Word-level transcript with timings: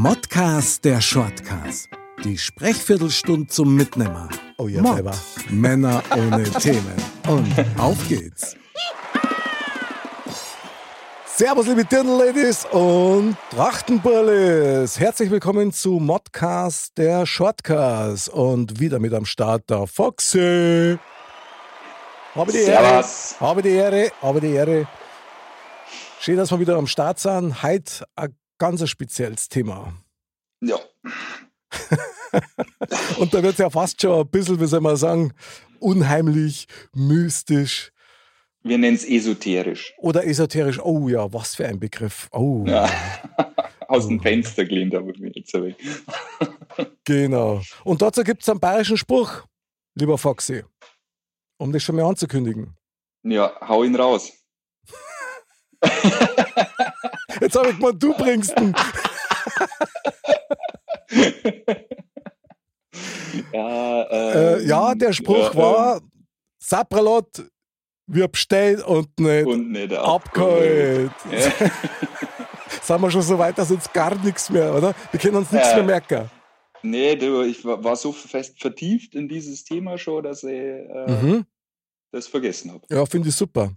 Modcast 0.00 0.84
der 0.84 1.00
Shortcast. 1.00 1.88
Die 2.22 2.38
Sprechviertelstunde 2.38 3.48
zum 3.48 3.74
Mitnehmer. 3.74 4.28
Oh 4.56 4.68
ja, 4.68 4.80
Mod. 4.80 4.94
selber. 4.94 5.14
Männer 5.50 6.04
ohne 6.12 6.44
Themen. 6.60 6.94
Und 7.26 7.52
auf 7.76 7.96
geht's. 8.06 8.54
Servus, 11.26 11.66
liebe 11.66 11.84
Dirndl-Ladies 11.84 12.66
und 12.66 13.36
Trachtenburlis. 13.50 15.00
Herzlich 15.00 15.32
willkommen 15.32 15.72
zu 15.72 15.98
Modcast, 15.98 16.96
der 16.96 17.26
Shortcast. 17.26 18.28
Und 18.28 18.78
wieder 18.78 19.00
mit 19.00 19.12
am 19.12 19.24
Start 19.24 19.68
der 19.68 19.88
Foxy. 19.88 20.96
Habe 22.36 22.52
die 22.52 22.58
Servus. 22.58 23.32
Ehre. 23.32 23.40
Habe 23.40 23.62
die 23.62 23.70
Ehre. 23.70 24.12
Habe 24.22 24.40
die 24.40 24.52
Ehre. 24.52 24.86
Schön, 26.20 26.36
dass 26.36 26.52
wir 26.52 26.60
wieder 26.60 26.76
am 26.76 26.86
Start 26.86 27.18
sind. 27.18 27.64
Heute 27.64 28.04
ein 28.14 28.32
ganz 28.58 28.88
spezielles 28.88 29.48
Thema. 29.48 29.94
Ja, 30.60 30.78
Und 33.18 33.32
da 33.34 33.42
wird 33.42 33.52
es 33.52 33.58
ja 33.58 33.70
fast 33.70 34.00
schon 34.00 34.20
ein 34.20 34.28
bisschen, 34.28 34.60
wie 34.60 34.66
soll 34.66 34.80
man 34.80 34.96
sagen, 34.96 35.32
unheimlich, 35.80 36.66
mystisch 36.94 37.92
wir 38.62 38.76
nennen 38.76 38.96
es 38.96 39.04
esoterisch. 39.04 39.94
oder 39.98 40.26
esoterisch. 40.26 40.80
Oh 40.80 41.08
ja, 41.08 41.32
was 41.32 41.54
für 41.54 41.66
ein 41.66 41.78
Begriff. 41.78 42.28
Oh. 42.32 42.64
Ja. 42.66 42.90
Aus 43.88 44.06
dem 44.08 44.20
Fenster 44.20 44.66
gelehnt, 44.66 44.94
aber 44.94 45.12
mir 45.18 45.30
jetzt 45.34 45.54
aber. 45.54 45.70
Genau. 47.04 47.62
Und 47.84 48.02
dazu 48.02 48.22
gibt 48.22 48.42
es 48.42 48.48
einen 48.50 48.60
bayerischen 48.60 48.98
Spruch, 48.98 49.44
lieber 49.94 50.18
Foxy, 50.18 50.62
um 51.56 51.72
das 51.72 51.82
schon 51.82 51.96
mal 51.96 52.04
anzukündigen. 52.04 52.76
Ja, 53.22 53.56
hau 53.66 53.82
ihn 53.82 53.96
raus. 53.96 54.32
Jetzt 57.40 57.56
habe 57.56 57.70
ich 57.70 57.76
gemeint, 57.78 58.02
du 58.02 58.14
bringst 58.14 58.58
ihn. 58.60 58.74
Ja, 63.52 64.02
Äh, 64.02 64.54
ähm, 64.62 64.68
ja, 64.68 64.94
der 64.94 65.12
Spruch 65.12 65.54
ja, 65.54 65.56
war, 65.56 66.00
Sapralot 66.58 67.44
wird 68.06 68.32
bestellt 68.32 68.82
und 68.84 69.18
nicht 69.20 69.46
und 69.46 69.70
nicht 69.70 69.92
abgeholt. 69.92 71.10
Ja. 71.30 71.40
Sind 72.82 73.02
wir 73.02 73.10
schon 73.10 73.22
so 73.22 73.38
weit, 73.38 73.58
dass 73.58 73.70
uns 73.70 73.92
gar 73.92 74.14
nichts 74.16 74.48
mehr, 74.50 74.74
oder? 74.74 74.94
Wir 75.10 75.20
können 75.20 75.36
uns 75.36 75.52
nichts 75.52 75.68
Ja. 75.68 75.76
mehr 75.76 75.84
merken. 75.84 76.30
Nee, 76.82 77.16
du, 77.16 77.42
ich 77.42 77.64
war, 77.64 77.82
war 77.82 77.96
so 77.96 78.12
fest 78.12 78.60
vertieft 78.60 79.14
in 79.14 79.28
dieses 79.28 79.64
Thema 79.64 79.98
schon, 79.98 80.22
dass 80.22 80.42
ich 80.44 80.52
äh, 80.54 81.10
Mhm. 81.22 81.44
das 82.12 82.26
vergessen 82.28 82.72
habe. 82.72 82.82
Ja, 82.88 83.04
finde 83.04 83.28
ich 83.28 83.34
super. 83.34 83.72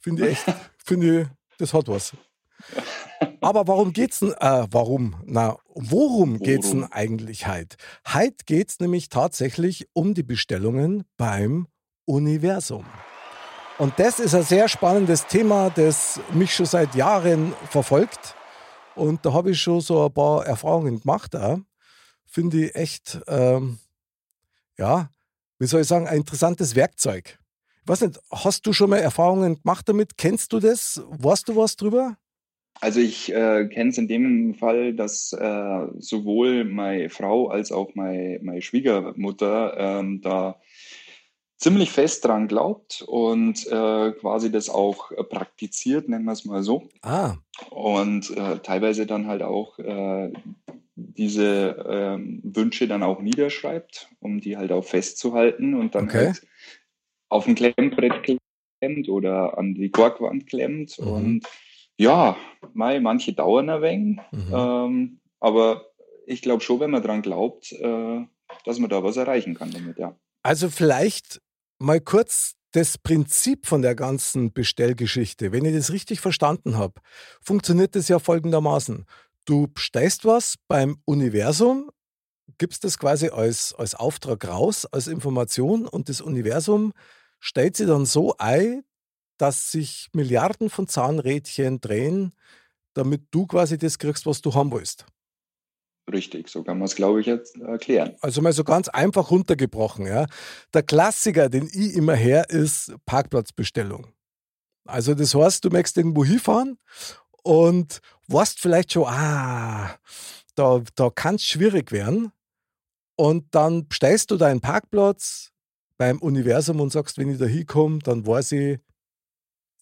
Finde 0.00 0.28
ich 0.28 0.32
echt, 0.32 0.44
finde 0.84 1.22
ich, 1.22 1.28
das 1.58 1.72
hat 1.74 1.88
was. 1.88 2.12
Aber 3.40 3.66
warum 3.66 3.92
geht's 3.92 4.20
denn, 4.20 4.32
äh, 4.32 4.66
warum, 4.70 5.16
na, 5.24 5.56
worum 5.74 6.38
geht's 6.38 6.70
denn 6.70 6.84
eigentlich 6.84 7.46
heute? 7.46 7.76
Heute 8.12 8.44
geht's 8.46 8.80
nämlich 8.80 9.08
tatsächlich 9.08 9.88
um 9.92 10.14
die 10.14 10.22
Bestellungen 10.22 11.04
beim 11.16 11.66
Universum. 12.04 12.84
Und 13.78 13.98
das 13.98 14.20
ist 14.20 14.34
ein 14.34 14.42
sehr 14.44 14.68
spannendes 14.68 15.26
Thema, 15.26 15.70
das 15.70 16.20
mich 16.32 16.54
schon 16.54 16.66
seit 16.66 16.94
Jahren 16.94 17.52
verfolgt. 17.68 18.36
Und 18.94 19.24
da 19.24 19.32
habe 19.32 19.50
ich 19.50 19.60
schon 19.60 19.80
so 19.80 20.06
ein 20.06 20.12
paar 20.12 20.46
Erfahrungen 20.46 21.00
gemacht. 21.00 21.34
Auch. 21.34 21.58
Finde 22.26 22.66
ich 22.66 22.74
echt, 22.74 23.20
ähm, 23.26 23.78
ja, 24.78 25.10
wie 25.58 25.66
soll 25.66 25.80
ich 25.80 25.88
sagen, 25.88 26.06
ein 26.06 26.18
interessantes 26.18 26.74
Werkzeug. 26.76 27.38
Ich 27.82 27.88
weiß 27.88 28.02
nicht, 28.02 28.20
hast 28.30 28.66
du 28.66 28.72
schon 28.72 28.90
mal 28.90 28.98
Erfahrungen 28.98 29.60
gemacht 29.60 29.88
damit? 29.88 30.16
Kennst 30.16 30.52
du 30.52 30.60
das? 30.60 31.02
Weißt 31.08 31.48
du 31.48 31.56
was 31.56 31.76
drüber? 31.76 32.16
Also 32.82 32.98
ich 32.98 33.32
äh, 33.32 33.68
kenne 33.68 33.90
es 33.90 33.98
in 33.98 34.08
dem 34.08 34.54
Fall, 34.54 34.92
dass 34.92 35.32
äh, 35.32 35.86
sowohl 35.98 36.64
meine 36.64 37.10
Frau 37.10 37.46
als 37.46 37.70
auch 37.70 37.94
meine, 37.94 38.40
meine 38.42 38.60
Schwiegermutter 38.60 39.76
ähm, 39.78 40.20
da 40.20 40.60
ziemlich 41.58 41.92
fest 41.92 42.24
dran 42.24 42.48
glaubt 42.48 43.04
und 43.06 43.68
äh, 43.68 44.10
quasi 44.10 44.50
das 44.50 44.68
auch 44.68 45.12
äh, 45.12 45.22
praktiziert, 45.22 46.08
nennen 46.08 46.24
wir 46.24 46.32
es 46.32 46.44
mal 46.44 46.64
so. 46.64 46.88
Ah, 47.02 47.36
Und 47.70 48.36
äh, 48.36 48.58
teilweise 48.58 49.06
dann 49.06 49.28
halt 49.28 49.42
auch 49.42 49.78
äh, 49.78 50.32
diese 50.96 51.86
ähm, 51.88 52.40
Wünsche 52.42 52.88
dann 52.88 53.04
auch 53.04 53.20
niederschreibt, 53.20 54.08
um 54.18 54.40
die 54.40 54.56
halt 54.56 54.72
auch 54.72 54.84
festzuhalten 54.84 55.74
und 55.74 55.94
dann 55.94 56.08
Okay. 56.08 56.26
halt 56.26 56.42
auf 57.28 57.46
ein 57.46 57.54
Klemmbrett 57.54 58.38
klemmt 58.80 59.08
oder 59.08 59.56
an 59.56 59.74
die 59.74 59.90
Korkwand 59.90 60.48
klemmt. 60.48 60.98
Mhm. 60.98 61.06
Und 61.06 61.48
ja, 61.96 62.36
mei, 62.74 63.00
manche 63.00 63.32
dauern 63.32 63.70
ein 63.70 63.82
wenig, 63.82 64.18
mhm. 64.30 64.52
ähm, 64.52 65.20
aber 65.40 65.86
ich 66.26 66.42
glaube 66.42 66.62
schon, 66.62 66.80
wenn 66.80 66.90
man 66.90 67.02
dran 67.02 67.22
glaubt, 67.22 67.72
äh, 67.72 68.26
dass 68.64 68.78
man 68.78 68.90
da 68.90 69.02
was 69.02 69.16
erreichen 69.16 69.54
kann 69.54 69.70
damit, 69.70 69.98
ja. 69.98 70.16
Also 70.42 70.70
vielleicht 70.70 71.40
mal 71.78 72.00
kurz 72.00 72.54
das 72.72 72.96
Prinzip 72.98 73.66
von 73.66 73.82
der 73.82 73.94
ganzen 73.94 74.52
Bestellgeschichte. 74.52 75.52
Wenn 75.52 75.64
ich 75.64 75.74
das 75.74 75.92
richtig 75.92 76.20
verstanden 76.20 76.76
habe, 76.78 76.94
funktioniert 77.40 77.94
das 77.94 78.08
ja 78.08 78.18
folgendermaßen. 78.18 79.04
Du 79.44 79.68
bestellst 79.68 80.24
was 80.24 80.56
beim 80.68 80.96
Universum, 81.04 81.90
gibst 82.58 82.84
das 82.84 82.98
quasi 82.98 83.28
als, 83.28 83.74
als 83.74 83.94
Auftrag 83.94 84.46
raus, 84.46 84.86
als 84.86 85.06
Information 85.06 85.86
und 85.86 86.08
das 86.08 86.20
Universum 86.20 86.92
stellt 87.40 87.76
sie 87.76 87.86
dann 87.86 88.06
so 88.06 88.36
ein, 88.38 88.84
dass 89.42 89.72
sich 89.72 90.08
Milliarden 90.12 90.70
von 90.70 90.86
Zahnrädchen 90.86 91.80
drehen, 91.80 92.32
damit 92.94 93.22
du 93.32 93.48
quasi 93.48 93.76
das 93.76 93.98
kriegst, 93.98 94.24
was 94.24 94.40
du 94.40 94.54
haben 94.54 94.70
willst. 94.70 95.04
Richtig, 96.12 96.48
so 96.48 96.62
kann 96.62 96.78
man 96.78 96.86
es, 96.86 96.94
glaube 96.94 97.20
ich, 97.20 97.26
jetzt 97.26 97.56
erklären. 97.60 98.14
Also 98.20 98.40
mal 98.40 98.52
so 98.52 98.62
ganz 98.62 98.88
einfach 98.88 99.32
runtergebrochen. 99.32 100.06
Ja. 100.06 100.26
Der 100.72 100.84
Klassiker, 100.84 101.48
den 101.48 101.66
ich 101.66 101.94
immer 101.94 102.14
her, 102.14 102.50
ist 102.50 102.94
Parkplatzbestellung. 103.04 104.06
Also 104.84 105.12
das 105.12 105.34
heißt, 105.34 105.64
du 105.64 105.70
möchtest 105.70 105.96
irgendwo 105.96 106.24
hinfahren 106.24 106.78
und 107.42 108.00
weißt 108.28 108.60
vielleicht 108.60 108.92
schon, 108.92 109.08
ah, 109.08 109.96
da, 110.54 110.82
da 110.94 111.10
kann 111.10 111.34
es 111.34 111.42
schwierig 111.42 111.90
werden. 111.90 112.30
Und 113.16 113.52
dann 113.56 113.88
bestellst 113.88 114.30
du 114.30 114.36
deinen 114.36 114.60
Parkplatz 114.60 115.50
beim 115.98 116.18
Universum 116.18 116.78
und 116.78 116.92
sagst, 116.92 117.18
wenn 117.18 117.30
ich 117.30 117.38
da 117.38 117.46
hinkomme, 117.46 117.98
dann 117.98 118.24
weiß 118.24 118.52
ich, 118.52 118.78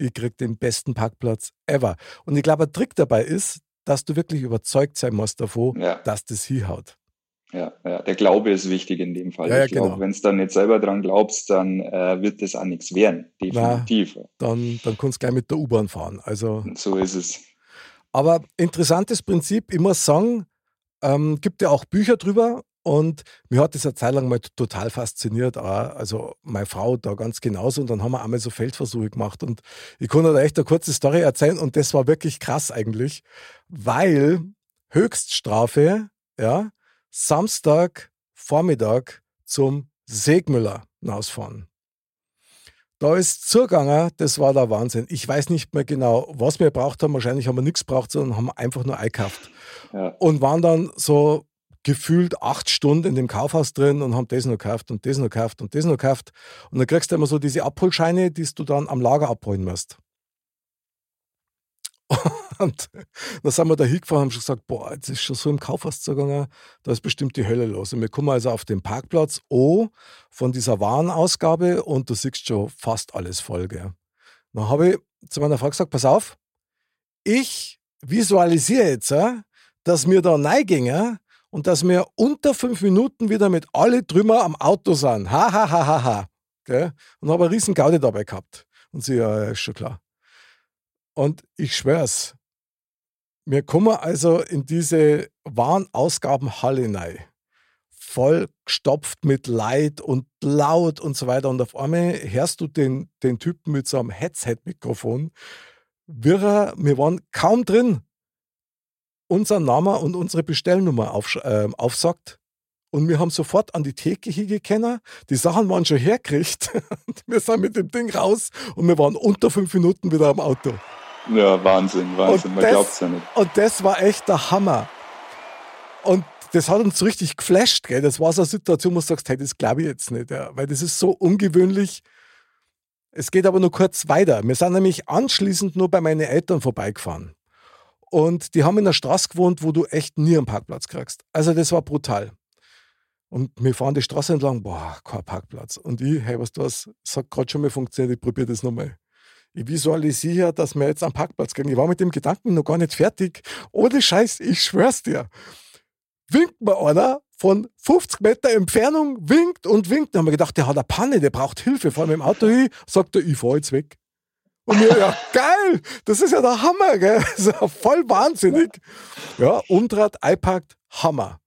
ich 0.00 0.12
krieg 0.15 0.37
den 0.38 0.56
besten 0.59 0.94
Parkplatz 0.94 1.50
ever. 1.66 1.97
Und 2.25 2.37
ich 2.37 2.43
glaube, 2.43 2.65
ein 2.65 2.72
Trick 2.72 2.94
dabei 2.94 3.22
ist, 3.25 3.61
dass 3.84 4.05
du 4.05 4.16
wirklich 4.16 4.43
überzeugt 4.43 4.97
sein 4.99 5.15
musst 5.15 5.41
davon, 5.41 5.81
Ja. 5.81 5.97
dass 6.05 6.25
das 6.25 6.44
hinhaut. 6.44 6.97
Ja, 7.53 7.72
ja, 7.84 8.00
der 8.03 8.15
Glaube 8.15 8.50
ist 8.53 8.71
wichtig 8.71 9.00
in 9.00 9.12
dem 9.12 9.33
Fall. 9.33 9.49
Ja, 9.49 9.59
ja, 9.59 9.65
ich 9.65 9.72
glaube, 9.72 9.89
genau. 9.89 10.00
wenn 10.00 10.10
es 10.10 10.21
dann 10.22 10.37
nicht 10.37 10.53
selber 10.53 10.78
dran 10.78 11.03
glaubst, 11.03 11.50
dann 11.50 11.81
äh, 11.81 12.22
wird 12.22 12.43
das 12.43 12.55
auch 12.55 12.65
nichts 12.65 12.94
werden. 12.94 13.33
Definitiv. 13.43 14.19
dann, 14.39 14.78
dann 14.84 14.97
kannst 14.97 15.16
du 15.21 15.27
gleich 15.27 15.34
mit 15.34 15.50
der 15.50 15.59
U-Bahn 15.59 15.89
fahren. 15.89 16.21
Also, 16.22 16.65
So 16.77 16.97
ist 16.97 17.15
es. 17.16 17.41
aber 18.12 18.45
interessantes 18.57 19.21
Prinzip, 19.22 19.72
muss 19.80 20.04
sagen, 20.04 20.47
ähm, 21.03 21.41
gibt 21.41 21.60
ja 21.63 21.71
auch 21.71 21.84
Bücher 21.86 22.16
drüber 22.16 22.63
und 22.82 23.22
mir 23.48 23.60
hat 23.60 23.74
das 23.74 23.84
eine 23.84 23.94
Zeit 23.94 24.15
lang 24.15 24.28
mal 24.28 24.41
total 24.56 24.91
fasziniert. 24.91 25.59
Auch, 25.59 25.65
also 25.65 26.34
meine 26.42 26.66
Frau 26.66 26.97
da 26.97 27.15
ganz 27.15 27.41
genauso 27.41 27.80
und 27.80 27.91
dann 27.91 28.03
haben 28.03 28.12
wir 28.12 28.22
einmal 28.22 28.41
so 28.41 28.50
Feldversuche 28.50 29.10
gemacht 29.10 29.42
und 29.42 29.60
ich 29.98 30.09
konnte 30.09 30.32
da 30.32 30.41
echt 30.41 30.59
eine 30.59 30.65
kurze 30.65 30.92
Story 30.92 31.21
erzählen 31.21 31.59
und 31.59 31.77
das 31.77 31.94
war 31.94 32.06
wirklich 32.06 32.41
krass 32.41 32.71
eigentlich, 32.71 33.22
weil 33.68 34.42
Höchststrafe, 34.91 36.09
ja, 36.38 36.71
Samstag 37.10 38.10
Vormittag 38.34 39.22
zum 39.44 39.88
Segmüller 40.06 40.84
hinausfahren. 41.00 41.66
Da 42.98 43.16
ist 43.16 43.48
zugegangen, 43.48 44.10
das 44.18 44.38
war 44.38 44.53
der 44.53 44.68
Wahnsinn. 44.68 45.06
Ich 45.09 45.27
weiß 45.27 45.48
nicht 45.48 45.74
mehr 45.74 45.84
genau, 45.84 46.30
was 46.36 46.60
wir 46.60 46.71
braucht 46.71 47.03
haben. 47.03 47.15
Wahrscheinlich 47.15 47.48
haben 47.48 47.56
wir 47.56 47.62
nichts 47.62 47.82
braucht, 47.82 48.12
sondern 48.12 48.36
haben 48.36 48.50
einfach 48.50 48.84
nur 48.84 48.98
eingekauft. 48.98 49.50
Ja. 49.92 50.09
Und 50.18 50.42
waren 50.42 50.60
dann 50.60 50.91
so 50.97 51.47
gefühlt 51.82 52.42
acht 52.42 52.68
Stunden 52.68 53.09
in 53.09 53.15
dem 53.15 53.27
Kaufhaus 53.27 53.72
drin 53.72 54.03
und 54.03 54.15
haben 54.15 54.28
das 54.28 54.44
noch 54.44 54.59
gekauft 54.59 54.91
und 54.91 55.06
das 55.06 55.18
noch 55.18 55.30
gekauft 55.30 55.62
und 55.62 55.74
das 55.74 55.84
noch 55.84 55.97
gekauft. 55.97 56.32
Und 56.71 56.78
dann 56.78 56.86
kriegst 56.86 57.10
du 57.10 57.15
immer 57.15 57.27
so 57.27 57.38
diese 57.38 57.65
Abholscheine, 57.65 58.30
die 58.30 58.47
du 58.54 58.65
dann 58.65 58.88
am 58.88 59.00
Lager 59.00 59.28
abholen 59.28 59.65
musst. 59.65 59.98
Und 62.59 62.91
dann 63.42 63.53
sind 63.53 63.68
wir 63.68 63.77
da 63.77 63.84
hingefahren 63.84 64.24
und 64.24 64.24
haben 64.24 64.30
schon 64.32 64.41
gesagt, 64.41 64.66
boah, 64.66 64.92
jetzt 64.92 65.09
ist 65.09 65.22
schon 65.22 65.36
so 65.36 65.48
im 65.48 65.59
Kaufhaus 65.59 66.03
zugegangen, 66.03 66.47
da 66.82 66.92
ist 66.92 67.00
bestimmt 67.00 67.36
die 67.36 67.47
Hölle 67.47 67.65
los. 67.65 67.92
Und 67.92 68.00
wir 68.03 68.09
kommen 68.09 68.28
also 68.28 68.50
auf 68.50 68.66
den 68.66 68.82
Parkplatz 68.82 69.41
O 69.48 69.88
von 70.28 70.53
dieser 70.53 70.78
Warenausgabe 70.78 71.82
und 71.82 72.10
du 72.10 72.15
siehst 72.15 72.47
schon 72.47 72.68
fast 72.68 73.15
alles 73.15 73.41
voll. 73.41 73.66
Gell. 73.68 73.94
Dann 74.53 74.68
habe 74.68 74.91
ich 74.91 74.98
zu 75.30 75.41
meiner 75.41 75.56
Frau 75.56 75.71
gesagt, 75.71 75.91
pass 75.91 76.04
auf, 76.04 76.36
ich 77.24 77.80
visualisiere 78.03 78.88
jetzt, 78.88 79.15
dass 79.84 80.09
wir 80.09 80.21
da 80.21 80.34
reingehen 80.34 81.18
und 81.51 81.67
dass 81.67 81.87
wir 81.87 82.07
unter 82.15 82.55
fünf 82.55 82.81
Minuten 82.81 83.29
wieder 83.29 83.49
mit 83.49 83.67
alle 83.73 84.07
Trümmer 84.07 84.43
am 84.43 84.57
Auto 84.57 84.95
sind. 84.95 85.31
Ha, 85.31 85.53
ha, 85.53 85.71
ha, 85.71 85.87
ha, 85.87 86.05
ha. 86.05 86.27
Gell? 86.65 86.93
Und 87.21 87.31
habe 87.31 87.45
eine 87.45 87.55
riesen 87.55 87.75
Gaudi 87.75 87.99
dabei 87.99 88.25
gehabt. 88.25 88.67
Und 88.93 89.05
sie, 89.05 89.17
ja, 89.17 89.45
ist 89.45 89.61
schon 89.61 89.75
klar. 89.75 90.01
Und 91.15 91.43
ich 91.57 91.77
schwör's, 91.77 92.35
wir 93.45 93.63
kommen 93.63 93.97
also 93.97 94.41
in 94.41 94.65
diese 94.65 95.29
Warenausgabenhalle 95.45 96.95
rein. 96.95 97.19
Voll 97.91 98.49
gestopft 98.65 99.25
mit 99.25 99.47
Leid 99.47 100.01
und 100.01 100.27
laut 100.43 101.01
und 101.01 101.17
so 101.17 101.27
weiter. 101.27 101.49
Und 101.49 101.61
auf 101.61 101.77
einmal 101.77 102.13
hörst 102.13 102.61
du 102.61 102.67
den, 102.67 103.11
den 103.23 103.39
Typen 103.39 103.73
mit 103.73 103.89
so 103.89 103.99
einem 103.99 104.11
Headset-Mikrofon. 104.11 105.33
Wir 106.07 106.43
waren 106.43 107.21
kaum 107.33 107.65
drin 107.65 108.03
unser 109.30 109.60
Name 109.60 109.97
und 109.98 110.16
unsere 110.16 110.42
Bestellnummer 110.42 111.12
auf, 111.15 111.36
äh, 111.36 111.68
aufsagt. 111.78 112.38
Und 112.91 113.09
wir 113.09 113.21
haben 113.21 113.30
sofort 113.30 113.74
an 113.74 113.84
die 113.84 113.92
Theke 113.92 114.30
hingekommen. 114.30 114.98
Die 115.30 115.36
Sachen 115.36 115.68
waren 115.68 115.84
schon 115.84 115.98
hergekriegt. 115.98 116.71
wir 117.27 117.38
sind 117.38 117.60
mit 117.60 117.77
dem 117.77 117.88
Ding 117.88 118.10
raus 118.10 118.50
und 118.74 118.88
wir 118.88 118.98
waren 118.98 119.15
unter 119.15 119.48
fünf 119.50 119.72
Minuten 119.74 120.10
wieder 120.10 120.28
am 120.28 120.41
Auto. 120.41 120.74
Ja, 121.32 121.62
Wahnsinn, 121.62 122.16
Wahnsinn. 122.16 122.54
Man 122.54 122.65
glaubt 122.65 122.91
es 122.91 123.00
ja 123.00 123.09
nicht. 123.09 123.22
Und 123.36 123.50
das 123.54 123.84
war 123.84 124.03
echt 124.03 124.27
der 124.27 124.50
Hammer. 124.50 124.88
Und 126.03 126.24
das 126.53 126.68
hat 126.68 126.80
uns 126.80 127.00
richtig 127.04 127.36
geflasht. 127.36 127.86
Gell? 127.86 128.03
Das 128.03 128.18
war 128.18 128.32
so 128.32 128.42
eine 128.42 128.48
Situation, 128.48 128.94
wo 128.94 128.98
du 128.98 129.06
sagst, 129.06 129.28
hey, 129.28 129.36
das 129.36 129.56
glaube 129.56 129.82
ich 129.82 129.86
jetzt 129.86 130.10
nicht. 130.10 130.32
Ja. 130.32 130.50
Weil 130.54 130.66
das 130.66 130.82
ist 130.82 130.98
so 130.98 131.10
ungewöhnlich. 131.10 132.00
Es 133.12 133.30
geht 133.30 133.47
aber 133.47 133.60
nur 133.60 133.71
kurz 133.71 134.09
weiter. 134.09 134.42
Wir 134.42 134.54
sind 134.56 134.72
nämlich 134.72 135.09
anschließend 135.09 135.77
nur 135.77 135.88
bei 135.88 136.00
meinen 136.00 136.21
Eltern 136.21 136.60
vorbeigefahren. 136.60 137.36
Und 138.10 138.54
die 138.54 138.65
haben 138.65 138.78
in 138.78 138.86
einer 138.86 138.92
Straße 138.92 139.28
gewohnt, 139.28 139.62
wo 139.62 139.72
du 139.72 139.84
echt 139.86 140.18
nie 140.18 140.36
einen 140.36 140.47
Parkplatz 140.47 140.89
kriegst. 140.89 141.22
Also 141.33 141.54
das 141.54 141.72
war 141.72 141.83
brutal. 141.83 142.33
Und 143.28 143.53
wir 143.60 143.74
fahren 143.74 143.95
die 143.95 144.03
Straße 144.03 144.33
entlang, 144.33 144.62
boah, 144.62 144.98
kein 145.04 145.24
Parkplatz. 145.24 145.77
Und 145.77 146.01
ich, 146.01 146.21
hey, 146.21 146.39
was 146.39 146.51
du 146.51 146.65
hast, 146.65 146.91
sagt 147.04 147.30
gerade 147.30 147.51
schon 147.51 147.60
mal 147.60 147.71
funktioniert, 147.71 148.16
ich 148.16 148.21
probiere 148.21 148.48
das 148.48 148.65
nochmal. 148.65 148.97
Ich 149.53 149.66
visualisiere, 149.66 150.53
dass 150.53 150.74
wir 150.74 150.89
jetzt 150.89 151.04
einen 151.04 151.12
Parkplatz 151.12 151.54
kriegen. 151.54 151.68
Ich 151.68 151.77
war 151.77 151.86
mit 151.86 152.01
dem 152.01 152.10
Gedanken 152.10 152.54
noch 152.54 152.65
gar 152.65 152.78
nicht 152.78 152.95
fertig. 152.95 153.42
Ohne 153.71 154.03
Scheiß, 154.03 154.41
ich 154.41 154.63
schwör's 154.63 155.03
dir. 155.03 155.28
Winkt 156.28 156.60
mir 156.60 156.77
einer 156.77 157.21
von 157.36 157.68
50 157.78 158.21
Meter 158.21 158.51
Entfernung, 158.51 159.18
winkt 159.28 159.66
und 159.66 159.89
winkt. 159.91 160.15
Dann 160.15 160.21
haben 160.21 160.27
wir 160.27 160.33
gedacht, 160.33 160.56
der 160.56 160.66
hat 160.66 160.77
eine 160.77 160.84
Panne, 160.84 161.21
der 161.21 161.30
braucht 161.30 161.60
Hilfe. 161.60 161.91
Fahren 161.92 162.09
wir 162.09 162.15
im 162.15 162.22
Auto 162.22 162.48
hin, 162.48 162.68
sagt 162.86 163.15
er, 163.15 163.22
ich 163.22 163.36
fahr 163.36 163.56
jetzt 163.56 163.72
weg. 163.72 164.00
Und 164.65 164.78
mir, 164.78 164.97
ja, 164.98 165.16
geil, 165.33 165.80
das 166.04 166.21
ist 166.21 166.33
ja 166.33 166.41
der 166.41 166.62
Hammer, 166.62 166.98
gell? 166.98 167.18
Das 167.36 167.39
ist 167.39 167.60
ja 167.60 167.68
voll 167.68 168.09
wahnsinnig. 168.09 168.71
Ja, 169.39 169.62
Umdraht, 169.68 170.16
iPad, 170.22 170.65
Hammer. 170.91 171.41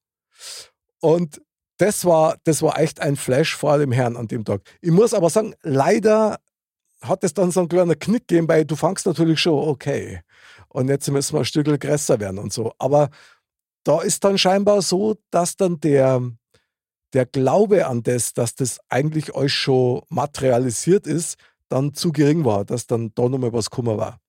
Und 1.00 1.40
das 1.78 2.04
war, 2.04 2.36
das 2.44 2.62
war 2.62 2.78
echt 2.78 3.00
ein 3.00 3.16
Flash 3.16 3.56
vor 3.56 3.78
dem 3.78 3.92
Herrn 3.92 4.16
an 4.16 4.28
dem 4.28 4.44
Tag. 4.44 4.62
Ich 4.80 4.90
muss 4.90 5.14
aber 5.14 5.30
sagen, 5.30 5.54
leider 5.62 6.38
hat 7.02 7.24
es 7.24 7.34
dann 7.34 7.50
so 7.50 7.60
einen 7.60 7.68
kleinen 7.68 7.98
Knick 7.98 8.28
gegeben, 8.28 8.48
weil 8.48 8.64
du 8.64 8.76
fangst 8.76 9.06
natürlich 9.06 9.40
schon, 9.40 9.68
okay, 9.68 10.20
und 10.68 10.88
jetzt 10.88 11.10
müssen 11.10 11.34
wir 11.34 11.40
ein 11.40 11.44
Stück 11.44 11.66
größer 11.80 12.20
werden 12.20 12.38
und 12.38 12.52
so. 12.52 12.72
Aber 12.78 13.10
da 13.84 14.00
ist 14.00 14.24
dann 14.24 14.38
scheinbar 14.38 14.82
so, 14.82 15.16
dass 15.30 15.56
dann 15.56 15.78
der, 15.80 16.22
der 17.12 17.26
Glaube 17.26 17.86
an 17.86 18.02
das, 18.02 18.32
dass 18.32 18.54
das 18.54 18.80
eigentlich 18.88 19.34
euch 19.34 19.52
schon 19.52 20.02
materialisiert 20.08 21.06
ist, 21.06 21.36
dann 21.74 21.92
zu 21.92 22.12
gering 22.12 22.44
war, 22.44 22.64
dass 22.64 22.86
dann 22.86 23.10
da 23.14 23.28
nochmal 23.28 23.52
was 23.52 23.68
gekommen 23.68 23.98
war. 23.98 24.20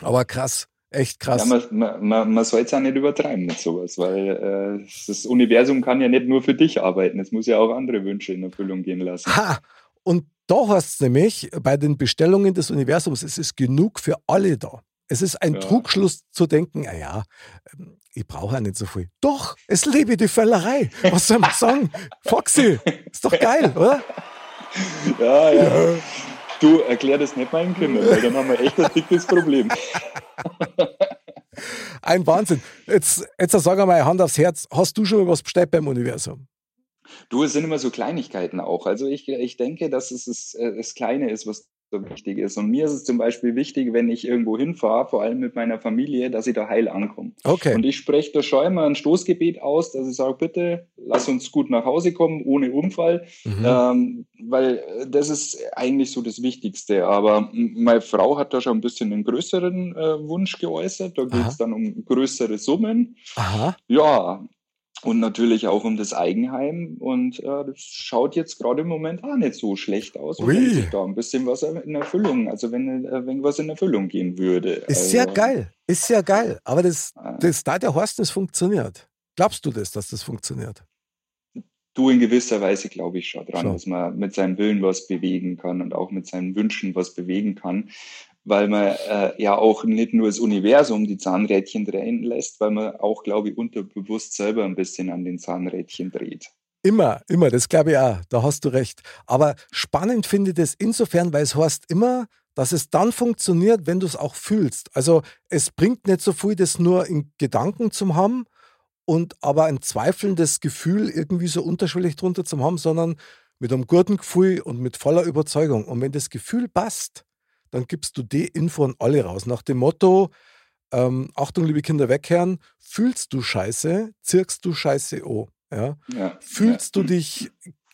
Aber 0.00 0.26
krass, 0.26 0.68
echt 0.90 1.18
krass. 1.18 1.48
Ja, 1.48 1.60
man, 1.70 2.06
man, 2.06 2.32
man 2.32 2.44
soll 2.44 2.60
es 2.60 2.74
auch 2.74 2.80
nicht 2.80 2.96
übertreiben 2.96 3.46
mit 3.46 3.58
sowas, 3.58 3.96
weil 3.96 4.82
äh, 4.82 4.86
das 5.06 5.24
Universum 5.24 5.80
kann 5.80 6.02
ja 6.02 6.08
nicht 6.08 6.26
nur 6.26 6.42
für 6.42 6.54
dich 6.54 6.82
arbeiten, 6.82 7.18
es 7.18 7.32
muss 7.32 7.46
ja 7.46 7.58
auch 7.58 7.74
andere 7.74 8.04
Wünsche 8.04 8.34
in 8.34 8.42
Erfüllung 8.42 8.82
gehen 8.82 9.00
lassen. 9.00 9.34
Ha! 9.34 9.58
Und 10.02 10.24
da 10.46 10.68
heißt 10.68 10.94
es 10.94 11.00
nämlich, 11.00 11.50
bei 11.62 11.78
den 11.78 11.96
Bestellungen 11.96 12.52
des 12.52 12.70
Universums, 12.70 13.22
es 13.22 13.38
ist 13.38 13.56
genug 13.56 13.98
für 13.98 14.16
alle 14.26 14.58
da. 14.58 14.82
Es 15.08 15.22
ist 15.22 15.36
ein 15.36 15.54
ja. 15.54 15.60
Trugschluss 15.60 16.24
zu 16.30 16.46
denken, 16.46 16.82
naja, 16.82 17.10
ah 17.10 17.24
ähm, 17.72 17.96
ich 18.12 18.26
brauche 18.26 18.56
ja 18.56 18.60
nicht 18.60 18.76
so 18.76 18.84
viel. 18.86 19.08
Doch, 19.20 19.56
es 19.66 19.86
lebe 19.86 20.16
die 20.16 20.28
Völlerei. 20.28 20.90
Was 21.10 21.28
soll 21.28 21.38
man 21.38 21.52
sagen? 21.52 21.90
Foxy, 22.26 22.78
ist 23.10 23.24
doch 23.24 23.38
geil, 23.38 23.72
oder? 23.74 24.02
Ja, 25.18 25.50
ja. 25.50 25.64
ja. 25.64 25.96
Du, 26.60 26.80
erklär 26.80 27.18
das 27.18 27.36
nicht 27.36 27.52
meinen 27.52 27.74
Kindern, 27.74 28.06
weil 28.06 28.20
dann 28.20 28.34
haben 28.34 28.48
wir 28.48 28.60
echt 28.60 28.78
ein 28.78 28.90
dickes 28.94 29.26
Problem. 29.26 29.68
Ein 32.02 32.26
Wahnsinn. 32.26 32.62
Jetzt, 32.86 33.26
jetzt 33.38 33.52
sag 33.52 33.78
einmal 33.78 34.04
Hand 34.04 34.22
aufs 34.22 34.38
Herz, 34.38 34.66
hast 34.72 34.96
du 34.96 35.04
schon 35.04 35.26
was 35.26 35.42
bestellt 35.42 35.70
beim 35.70 35.86
Universum? 35.86 36.46
Du, 37.28 37.44
es 37.44 37.52
sind 37.52 37.64
immer 37.64 37.78
so 37.78 37.90
Kleinigkeiten 37.90 38.60
auch. 38.60 38.86
Also 38.86 39.06
ich, 39.06 39.28
ich 39.28 39.56
denke, 39.56 39.90
dass 39.90 40.10
es 40.10 40.24
das, 40.24 40.54
äh, 40.54 40.74
das 40.76 40.94
Kleine 40.94 41.30
ist, 41.30 41.46
was 41.46 41.68
so 41.90 42.08
wichtig 42.08 42.38
ist. 42.38 42.56
Und 42.56 42.70
mir 42.70 42.84
ist 42.84 42.92
es 42.92 43.04
zum 43.04 43.18
Beispiel 43.18 43.56
wichtig, 43.56 43.92
wenn 43.92 44.08
ich 44.08 44.26
irgendwo 44.26 44.56
hinfahre, 44.56 45.08
vor 45.08 45.22
allem 45.22 45.38
mit 45.38 45.54
meiner 45.54 45.78
Familie, 45.78 46.30
dass 46.30 46.46
ich 46.46 46.54
da 46.54 46.68
heil 46.68 46.88
ankomme. 46.88 47.32
Okay. 47.44 47.74
Und 47.74 47.84
ich 47.84 47.96
spreche 47.96 48.30
da 48.32 48.42
schon 48.42 48.66
immer 48.66 48.84
ein 48.84 48.94
Stoßgebet 48.94 49.60
aus, 49.60 49.92
dass 49.92 50.08
ich 50.08 50.16
sage, 50.16 50.34
bitte 50.38 50.86
lass 50.96 51.28
uns 51.28 51.50
gut 51.50 51.70
nach 51.70 51.84
Hause 51.84 52.12
kommen, 52.12 52.42
ohne 52.44 52.72
Unfall, 52.72 53.26
mhm. 53.44 53.64
ähm, 53.64 54.26
weil 54.42 54.82
das 55.08 55.30
ist 55.30 55.58
eigentlich 55.74 56.12
so 56.12 56.22
das 56.22 56.42
Wichtigste. 56.42 57.06
Aber 57.06 57.50
meine 57.52 58.00
Frau 58.00 58.38
hat 58.38 58.54
da 58.54 58.60
schon 58.60 58.78
ein 58.78 58.82
bisschen 58.82 59.12
einen 59.12 59.24
größeren 59.24 59.96
äh, 59.96 60.28
Wunsch 60.28 60.58
geäußert. 60.58 61.18
Da 61.18 61.24
geht 61.24 61.46
es 61.46 61.56
dann 61.56 61.72
um 61.72 62.04
größere 62.04 62.58
Summen. 62.58 63.16
Aha. 63.36 63.76
Ja, 63.88 64.44
und 65.02 65.20
natürlich 65.20 65.66
auch 65.66 65.84
um 65.84 65.96
das 65.96 66.12
Eigenheim. 66.12 66.96
Und 66.98 67.40
äh, 67.40 67.64
das 67.64 67.78
schaut 67.78 68.36
jetzt 68.36 68.58
gerade 68.58 68.82
im 68.82 68.88
Moment 68.88 69.24
auch 69.24 69.36
nicht 69.36 69.54
so 69.54 69.76
schlecht 69.76 70.18
aus. 70.18 70.38
Und 70.38 70.48
wenn 70.48 70.70
sich 70.70 70.90
da 70.90 71.04
ein 71.04 71.14
bisschen 71.14 71.46
was 71.46 71.62
in 71.62 71.94
Erfüllung, 71.94 72.48
also 72.48 72.70
wenn, 72.72 73.04
äh, 73.04 73.26
wenn 73.26 73.42
was 73.42 73.58
in 73.58 73.70
Erfüllung 73.70 74.08
gehen 74.08 74.38
würde. 74.38 74.74
Ist 74.88 75.14
also, 75.14 75.16
ja 75.16 75.24
geil, 75.26 75.72
ist 75.86 76.08
ja 76.08 76.20
geil. 76.20 76.58
Aber 76.64 76.82
das, 76.82 77.12
äh, 77.16 77.38
das 77.40 77.64
da 77.64 77.78
der 77.78 77.94
Horst, 77.94 78.18
das 78.18 78.30
funktioniert. 78.30 79.08
Glaubst 79.36 79.64
du 79.64 79.70
das, 79.70 79.90
dass 79.90 80.08
das 80.08 80.22
funktioniert? 80.22 80.84
Du 81.94 82.08
in 82.08 82.20
gewisser 82.20 82.60
Weise 82.60 82.88
glaube 82.88 83.18
ich 83.18 83.28
schon 83.28 83.46
dran, 83.46 83.62
schon. 83.62 83.72
dass 83.72 83.86
man 83.86 84.16
mit 84.16 84.34
seinem 84.34 84.58
Willen 84.58 84.80
was 84.82 85.08
bewegen 85.08 85.56
kann 85.56 85.80
und 85.80 85.92
auch 85.94 86.10
mit 86.10 86.26
seinen 86.26 86.54
Wünschen 86.54 86.94
was 86.94 87.14
bewegen 87.14 87.56
kann 87.56 87.90
weil 88.44 88.68
man 88.68 88.96
äh, 89.08 89.42
ja 89.42 89.56
auch 89.56 89.84
nicht 89.84 90.14
nur 90.14 90.26
das 90.26 90.38
Universum 90.38 91.06
die 91.06 91.18
Zahnrädchen 91.18 91.84
drehen 91.84 92.22
lässt, 92.22 92.60
weil 92.60 92.70
man 92.70 92.96
auch, 92.96 93.22
glaube 93.22 93.50
ich, 93.50 93.58
unterbewusst 93.58 94.34
selber 94.34 94.64
ein 94.64 94.76
bisschen 94.76 95.10
an 95.10 95.24
den 95.24 95.38
Zahnrädchen 95.38 96.10
dreht. 96.10 96.50
Immer, 96.82 97.20
immer, 97.28 97.50
das 97.50 97.68
glaube 97.68 97.92
ich 97.92 97.98
auch, 97.98 98.18
da 98.30 98.42
hast 98.42 98.64
du 98.64 98.70
recht. 98.70 99.02
Aber 99.26 99.54
spannend 99.70 100.26
finde 100.26 100.50
ich 100.50 100.56
das 100.56 100.74
insofern, 100.74 101.32
weil 101.32 101.42
es 101.42 101.54
heißt 101.54 101.84
immer, 101.90 102.26
dass 102.54 102.72
es 102.72 102.88
dann 102.88 103.12
funktioniert, 103.12 103.86
wenn 103.86 104.00
du 104.00 104.06
es 104.06 104.16
auch 104.16 104.34
fühlst. 104.34 104.94
Also 104.96 105.22
es 105.48 105.70
bringt 105.70 106.06
nicht 106.06 106.22
so 106.22 106.32
viel, 106.32 106.56
das 106.56 106.78
nur 106.78 107.06
in 107.06 107.32
Gedanken 107.38 107.90
zu 107.90 108.14
haben 108.14 108.46
und 109.04 109.34
aber 109.42 109.66
ein 109.66 109.82
zweifelndes 109.82 110.60
Gefühl 110.60 111.10
irgendwie 111.10 111.48
so 111.48 111.62
unterschwellig 111.62 112.16
drunter 112.16 112.44
zu 112.44 112.58
haben, 112.58 112.78
sondern 112.78 113.16
mit 113.58 113.72
einem 113.72 113.86
guten 113.86 114.16
Gefühl 114.16 114.60
und 114.60 114.80
mit 114.80 114.96
voller 114.96 115.24
Überzeugung. 115.24 115.84
Und 115.84 116.00
wenn 116.00 116.12
das 116.12 116.30
Gefühl 116.30 116.68
passt, 116.68 117.24
dann 117.70 117.86
gibst 117.86 118.16
du 118.16 118.22
die 118.22 118.46
Info 118.46 118.84
an 118.84 118.94
alle 118.98 119.24
raus. 119.24 119.46
Nach 119.46 119.62
dem 119.62 119.78
Motto, 119.78 120.30
ähm, 120.92 121.30
Achtung, 121.34 121.64
liebe 121.64 121.82
Kinder, 121.82 122.08
wegkehren, 122.08 122.58
fühlst 122.78 123.32
du 123.32 123.42
Scheiße, 123.42 124.12
zirkst 124.22 124.64
du 124.64 124.74
Scheiße 124.74 125.26
oh. 125.26 125.48
Ja? 125.72 125.96
ja 126.12 126.36
fühlst 126.40 126.96
ja. 126.96 127.02
du 127.02 127.08
dich 127.08 127.50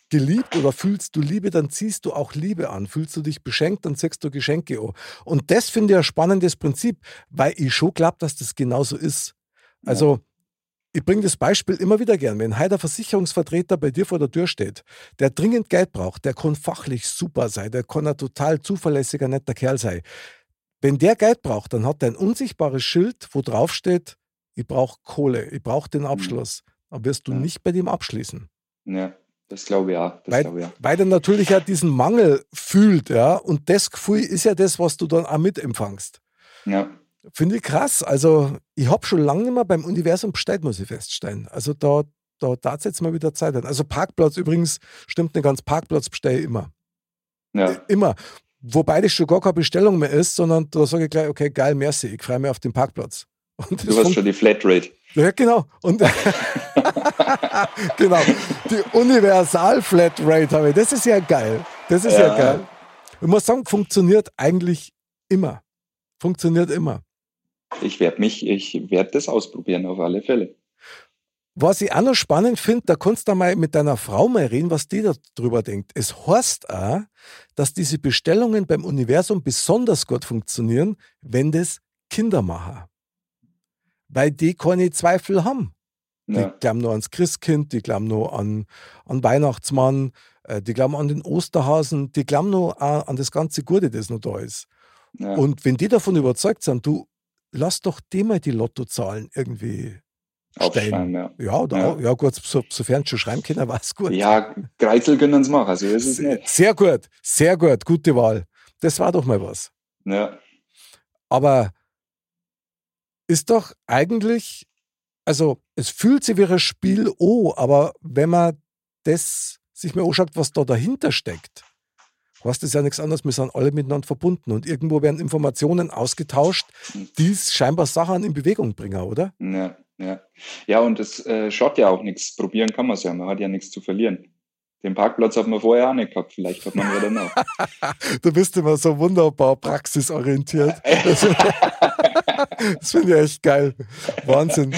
geliebt 0.09 0.55
oder 0.55 0.71
fühlst 0.71 1.15
du 1.15 1.21
Liebe, 1.21 1.49
dann 1.49 1.69
ziehst 1.69 2.05
du 2.05 2.13
auch 2.13 2.33
Liebe 2.33 2.69
an. 2.69 2.87
Fühlst 2.87 3.15
du 3.17 3.21
dich 3.21 3.43
beschenkt, 3.43 3.85
dann 3.85 3.95
ziehst 3.95 4.23
du 4.23 4.31
Geschenke 4.31 4.79
an. 4.79 4.93
Und 5.25 5.51
das 5.51 5.69
finde 5.69 5.93
ich 5.93 5.97
ein 5.97 6.03
spannendes 6.03 6.55
Prinzip, 6.55 6.99
weil 7.29 7.53
ich 7.57 7.73
schon 7.73 7.93
glaube, 7.93 8.17
dass 8.19 8.35
das 8.35 8.55
genauso 8.55 8.95
ist. 8.95 9.33
Also, 9.85 10.19
ich 10.97 11.05
bringe 11.05 11.21
das 11.21 11.37
Beispiel 11.37 11.75
immer 11.75 11.99
wieder 11.99 12.17
gern. 12.17 12.39
Wenn 12.39 12.57
heute 12.57 12.73
ein 12.73 12.79
Versicherungsvertreter 12.79 13.77
bei 13.77 13.91
dir 13.91 14.03
vor 14.03 14.17
der 14.17 14.31
Tür 14.31 14.47
steht, 14.47 14.83
der 15.19 15.29
dringend 15.29 15.69
Geld 15.69 15.91
braucht, 15.91 16.25
der 16.25 16.33
kann 16.33 16.55
fachlich 16.55 17.05
super 17.05 17.49
sein, 17.49 17.69
der 17.69 17.83
kann 17.83 18.07
ein 18.07 18.17
total 18.17 18.59
zuverlässiger, 18.61 19.27
netter 19.27 19.53
Kerl 19.53 19.77
sein. 19.77 20.01
Wenn 20.81 20.97
der 20.97 21.15
Geld 21.15 21.43
braucht, 21.43 21.73
dann 21.73 21.85
hat 21.85 22.01
er 22.01 22.09
ein 22.09 22.15
unsichtbares 22.15 22.83
Schild, 22.83 23.29
wo 23.31 23.43
drauf 23.43 23.71
steht, 23.73 24.17
ich 24.55 24.65
brauche 24.65 24.99
Kohle, 25.03 25.45
ich 25.51 25.61
brauche 25.61 25.87
den 25.87 26.01
mhm. 26.01 26.07
Abschluss. 26.07 26.63
Dann 26.89 27.05
wirst 27.05 27.27
du 27.27 27.33
ja. 27.33 27.37
nicht 27.37 27.63
bei 27.63 27.71
dem 27.71 27.87
abschließen. 27.87 28.49
Ja, 28.85 29.13
das 29.49 29.65
glaube 29.65 29.91
ich 29.91 29.97
auch. 29.99 30.13
weil, 30.25 30.41
glaube 30.41 30.61
ich 30.61 30.65
auch. 30.65 30.71
weil 30.79 30.99
er 30.99 31.05
natürlich 31.05 31.49
ja 31.49 31.59
diesen 31.59 31.91
Mangel 31.91 32.43
fühlt, 32.51 33.11
ja. 33.11 33.35
Und 33.35 33.69
das 33.69 33.91
Gefühl 33.91 34.21
ist 34.21 34.45
ja 34.45 34.55
das, 34.55 34.79
was 34.79 34.97
du 34.97 35.05
dann 35.05 35.27
auch 35.27 35.37
mitempfangst. 35.37 36.21
Ja. 36.65 36.89
Finde 37.33 37.57
ich 37.57 37.61
krass. 37.61 38.03
Also, 38.03 38.57
ich 38.75 38.89
habe 38.89 39.05
schon 39.05 39.19
lange 39.19 39.43
nicht 39.43 39.53
mehr 39.53 39.65
beim 39.65 39.85
Universum 39.85 40.31
bestellt, 40.31 40.63
muss 40.63 40.79
ich 40.79 40.87
feststellen. 40.87 41.47
Also, 41.49 41.73
da, 41.73 42.03
da 42.39 42.75
es 42.75 42.83
jetzt 42.83 43.01
mal 43.01 43.13
wieder 43.13 43.33
Zeit 43.33 43.55
an. 43.55 43.65
Also, 43.65 43.83
Parkplatz 43.83 44.37
übrigens, 44.37 44.79
stimmt 45.07 45.35
nicht 45.35 45.43
ganz, 45.43 45.61
Parkplatz 45.61 46.09
bestelle 46.09 46.39
ich 46.39 46.45
immer. 46.45 46.71
Ja. 47.53 47.71
Immer. 47.87 48.15
Wobei 48.61 49.01
das 49.01 49.13
schon 49.13 49.27
gar 49.27 49.39
keine 49.39 49.53
Bestellung 49.53 49.97
mehr 49.99 50.09
ist, 50.09 50.35
sondern 50.35 50.69
da 50.69 50.85
sage 50.85 51.05
ich 51.05 51.09
gleich, 51.09 51.29
okay, 51.29 51.49
geil, 51.49 51.75
merci, 51.75 52.07
ich 52.07 52.23
freue 52.23 52.39
mich 52.39 52.51
auf 52.51 52.59
den 52.59 52.73
Parkplatz. 52.73 53.25
Und 53.57 53.87
du 53.87 53.97
hast 53.97 54.13
schon 54.13 54.25
die 54.25 54.33
Flatrate. 54.33 54.89
Ja, 55.13 55.31
genau. 55.31 55.65
Und 55.81 55.99
genau. 57.97 58.21
Die 58.69 58.97
Universal-Flatrate 58.97 60.55
habe 60.55 60.69
ich. 60.69 60.75
Das 60.75 60.93
ist 60.93 61.05
ja 61.05 61.19
geil. 61.19 61.65
Das 61.89 62.05
ist 62.05 62.13
ja, 62.13 62.27
ja 62.27 62.37
geil. 62.37 62.67
Ich 63.19 63.27
muss 63.27 63.45
sagen, 63.45 63.65
funktioniert 63.65 64.29
eigentlich 64.37 64.93
immer. 65.27 65.63
Funktioniert 66.21 66.69
immer. 66.69 67.01
Ich 67.81 67.99
werde 67.99 68.19
mich, 68.19 68.45
ich 68.45 68.89
werde 68.89 69.11
das 69.11 69.27
ausprobieren 69.27 69.85
auf 69.85 69.99
alle 69.99 70.21
Fälle. 70.21 70.55
Was 71.59 71.81
ich 71.81 71.91
auch 71.91 72.01
noch 72.01 72.13
spannend 72.13 72.59
finde, 72.59 72.83
da 72.85 72.95
kannst 72.95 73.27
du 73.27 73.33
mal 73.33 73.55
mit 73.55 73.73
deiner 73.73 73.97
Frau 73.97 74.27
mal 74.27 74.45
reden, 74.45 74.69
was 74.69 74.87
die 74.87 75.09
darüber 75.33 75.63
denkt. 75.63 75.91
Es 75.95 76.27
heißt 76.27 76.69
auch, 76.69 77.01
dass 77.55 77.73
diese 77.73 77.97
Bestellungen 77.97 78.67
beim 78.67 78.85
Universum 78.85 79.41
besonders 79.41 80.05
gut 80.05 80.23
funktionieren, 80.23 80.97
wenn 81.21 81.51
das 81.51 81.79
Kinder 82.11 82.43
machen. 82.43 82.83
Weil 84.07 84.29
die 84.29 84.53
keine 84.53 84.91
Zweifel 84.91 85.43
haben. 85.43 85.73
Ja. 86.27 86.49
Die 86.49 86.59
glauben 86.59 86.79
nur 86.79 86.91
ans 86.91 87.09
Christkind, 87.09 87.73
die 87.73 87.81
glauben 87.81 88.05
nur 88.05 88.37
an, 88.37 88.65
an 89.05 89.23
Weihnachtsmann, 89.23 90.11
äh, 90.43 90.61
die 90.61 90.75
glauben 90.75 90.95
an 90.95 91.07
den 91.07 91.23
Osterhasen, 91.23 92.11
die 92.11 92.25
glauben 92.25 92.51
nur 92.51 92.79
an 92.81 93.15
das 93.15 93.31
ganze 93.31 93.63
Gute, 93.63 93.89
das 93.89 94.11
noch 94.11 94.19
da 94.19 94.37
ist. 94.37 94.67
Ja. 95.17 95.33
Und 95.33 95.65
wenn 95.65 95.77
die 95.77 95.87
davon 95.87 96.17
überzeugt 96.17 96.61
sind, 96.61 96.85
du 96.85 97.07
lass 97.51 97.81
doch 97.81 97.99
dem 98.13 98.27
mal 98.27 98.39
die 98.39 98.51
Lottozahlen 98.51 99.29
irgendwie 99.33 99.99
stellen. 100.61 101.13
Ja. 101.13 101.31
Ja, 101.37 101.59
oder 101.59 101.77
ja. 101.77 101.85
Auch, 101.87 101.99
ja 101.99 102.13
gut, 102.13 102.35
so, 102.35 102.63
sofern 102.69 103.05
schon 103.05 103.19
schreiben 103.19 103.43
können, 103.43 103.67
war 103.67 103.79
es 103.81 103.93
gut. 103.93 104.11
Ja, 104.11 104.55
Kreizel 104.77 105.17
können 105.17 105.41
es 105.41 105.49
machen, 105.49 105.75
so 105.75 105.85
ist 105.85 106.05
es 106.05 106.19
nicht. 106.19 106.47
Sehr 106.47 106.73
gut, 106.73 107.07
sehr 107.21 107.57
gut, 107.57 107.85
gute 107.85 108.15
Wahl. 108.15 108.45
Das 108.79 108.99
war 108.99 109.11
doch 109.11 109.25
mal 109.25 109.41
was. 109.41 109.71
Ja. 110.05 110.37
Aber 111.29 111.71
ist 113.27 113.49
doch 113.49 113.73
eigentlich, 113.85 114.67
also 115.25 115.61
es 115.75 115.89
fühlt 115.89 116.23
sich 116.23 116.37
wie 116.37 116.45
ein 116.45 116.59
Spiel 116.59 117.11
oh, 117.17 117.53
aber 117.55 117.93
wenn 118.01 118.29
man 118.29 118.61
das 119.03 119.59
sich 119.73 119.95
mal 119.95 120.05
anschaut, 120.05 120.31
was 120.33 120.51
da 120.51 120.63
dahinter 120.63 121.11
steckt, 121.11 121.63
heißt 122.43 122.63
das 122.63 122.73
ja 122.73 122.81
nichts 122.81 122.99
anderes, 122.99 123.23
wir 123.23 123.31
sind 123.31 123.53
alle 123.55 123.71
miteinander 123.71 124.05
verbunden 124.07 124.51
und 124.51 124.65
irgendwo 124.65 125.01
werden 125.01 125.19
Informationen 125.19 125.89
ausgetauscht, 125.89 126.67
die 127.17 127.35
scheinbar 127.35 127.85
Sachen 127.85 128.23
in 128.23 128.33
Bewegung 128.33 128.75
bringen, 128.75 129.01
oder? 129.01 129.33
Ja, 129.39 129.77
ja. 129.97 130.21
Ja, 130.67 130.79
und 130.79 130.99
es 130.99 131.25
äh, 131.25 131.49
schaut 131.51 131.77
ja 131.77 131.89
auch 131.89 132.03
nichts. 132.03 132.35
Probieren 132.35 132.69
kann 132.71 132.87
man 132.87 132.95
es 132.95 133.03
ja, 133.03 133.13
man 133.13 133.29
hat 133.29 133.39
ja 133.39 133.47
nichts 133.47 133.71
zu 133.71 133.81
verlieren. 133.81 134.31
Den 134.83 134.93
Parkplatz 134.93 135.35
hat 135.35 135.47
man 135.47 135.59
vorher 135.59 135.89
auch 135.89 135.93
nicht 135.93 136.13
gehabt, 136.13 136.33
vielleicht 136.33 136.65
hat 136.65 136.75
man 136.75 136.87
ja 136.87 136.99
danach. 137.01 137.33
du 138.21 138.31
bist 138.31 138.55
immer 138.57 138.77
so 138.77 138.97
wunderbar 138.97 139.55
praxisorientiert. 139.55 140.75
das 142.79 142.91
finde 142.91 143.17
ich 143.17 143.23
echt 143.23 143.43
geil. 143.43 143.73
Wahnsinn. 144.25 144.73